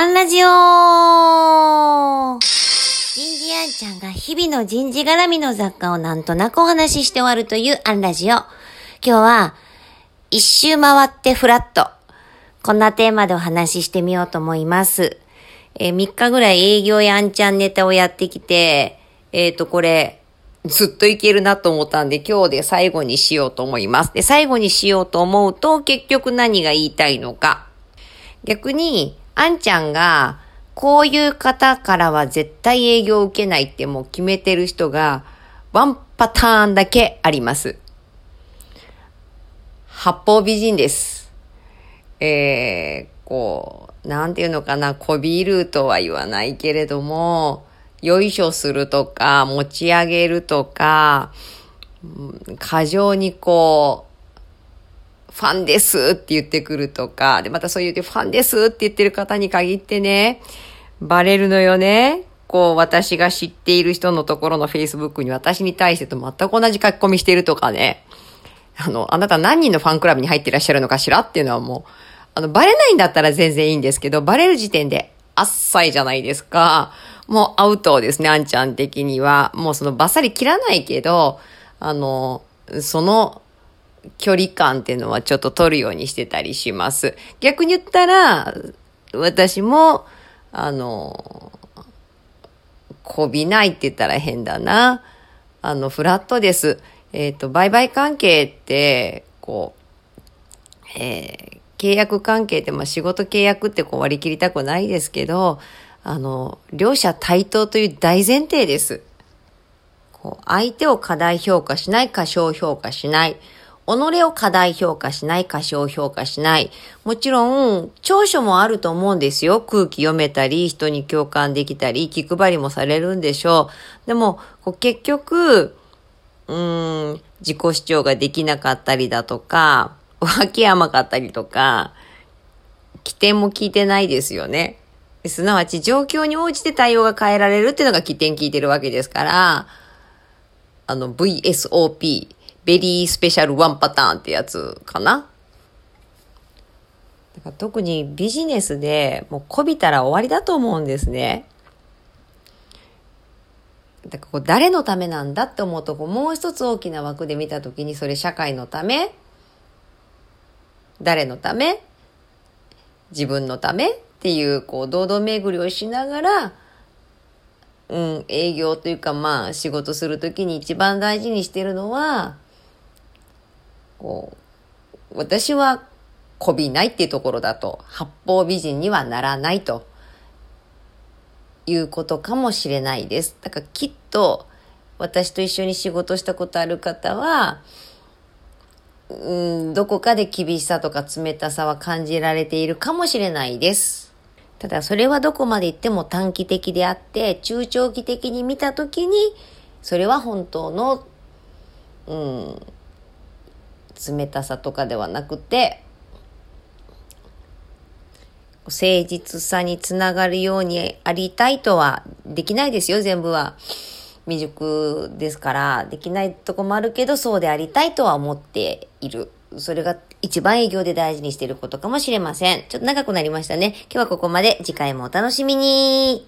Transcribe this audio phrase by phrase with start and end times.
[0.00, 0.48] アンラジオ
[2.38, 8.28] 人事アンちゃんが日々の人事絡みの雑貨をなんとなくお話しして終わるというアンラジオ。
[8.30, 8.46] 今
[9.02, 9.54] 日は、
[10.30, 11.90] 一周回ってフラット。
[12.62, 15.18] こんなテーマでお話ししてみようと思います。
[15.74, 18.98] えー、3日ぐらい営業やアンちゃんネタをやってきて、
[19.32, 20.22] えっ、ー、と、これ、
[20.64, 24.14] ずっといけるなと思ったんで、今日で最後にしようと思います。
[24.14, 27.66] で、最後にしようと思うと、結局何が言いたいのか。
[28.44, 30.38] 逆に、あんちゃんが、
[30.74, 35.24] こういう方からは絶対営業を受けないってもう決めてる人が、
[35.72, 37.76] ワンパターンだけあります。
[39.86, 41.30] 八方美人です。
[42.20, 47.66] えー、こう、なんていうのかな、こびるとは言わないけれども、
[48.02, 51.32] よいしょするとか、持ち上げるとか、
[52.58, 54.09] 過剰にこう、
[55.30, 60.42] ファンですって言ってくるとか、で、またそう言ってファンですって言ってる方に限ってね、
[61.00, 62.24] バレるのよね。
[62.46, 68.04] こう、私が知っている人のところの Facebook に私に対してと全く同じ書き込みしてるとかね。
[68.76, 71.90] あの、あなた何人のファンクラブに入ってらっしゃるのかしらっていうのはもう、
[72.34, 76.92] あの、バレないんだったら全然いいんですけど、バレる時点で、あっさいじゃないですか。
[77.28, 79.52] もうアウトですね、あんちゃん的には。
[79.54, 81.38] もうそのバッサリ切らないけど、
[81.78, 82.42] あの、
[82.80, 83.42] その
[84.18, 87.16] 距離感っていうのはちょっと取るようにしてたりします。
[87.40, 88.54] 逆に言ったら、
[89.12, 90.04] 私も、
[90.52, 91.52] あの、
[93.02, 95.02] こびないって言ったら変だな。
[95.62, 96.80] あの、フラットです。
[97.12, 105.58] えっ、ー、と、売買関係って、こう、えー、契約関係って、まあ、仕事契約ってこう割り切りたくないですけど、
[106.02, 109.02] あの、両者対等という大前提です。
[110.12, 113.36] こう相手を過大評価しない、過小評価しない。
[113.96, 116.70] 己を過大評価しない、過小評価しない。
[117.04, 119.60] もちろん、長所もあると思うんですよ。
[119.60, 123.70] 空気読めたり、人に共感できたり、気配りもされるんでしょ
[124.04, 124.06] う。
[124.06, 125.74] でも、こう結局、
[126.46, 131.92] うーん、自己主張ができなかったりだとか、脇甘かったりとか、
[133.04, 134.78] 起点も聞いてないですよね。
[135.26, 139.66] すなわち、状況に応じて対応が変えられるっていうのが起点聞いてるわけですから、
[140.86, 142.28] あの、VSOP、
[142.70, 145.26] ベリースペシャルワンパターンってやつかな。
[147.34, 151.46] だから特にビジネスでもうこびたら終わりだと思うんですね。
[154.06, 159.12] だからこう誰のためなんだって思うとこもう一つ大きな枠で見た時にそれ社会のため
[161.02, 161.82] 誰のため
[163.10, 166.52] 自分のためっていうこう堂々巡りをしながら
[167.88, 172.36] うん、営業というかまあ仕事するときに一番大事にしてるのは
[174.00, 174.32] こ
[175.14, 175.82] う、私は
[176.38, 179.86] こびないっていうところだと、八方美人にはならないと
[181.66, 183.36] いうことかもしれないです。
[183.42, 184.46] だからきっと
[184.98, 187.60] 私と一緒に仕事したことある方は、
[189.10, 194.14] うん、どこかで厳しさとか冷たさは感じられているかもしれないです。
[194.58, 199.16] ただそれはどこまで行っても短期的であって、中長期的に見たときに、
[199.82, 201.04] それは本当の、
[202.06, 202.62] うん、
[204.08, 205.82] 冷たさとかではなくて、
[208.66, 213.56] 誠実さにつながるようにありたいとはできないですよ、全部は。
[214.26, 219.30] 未熟ですから、できないとこもあるけど、そうでありたいとは思っている。
[219.56, 222.64] それが一番営業で大事にしていることかもしれません。
[222.68, 223.74] ちょっと長くなりましたね。
[223.90, 224.58] 今日はここまで。
[224.62, 226.24] 次回もお楽しみに。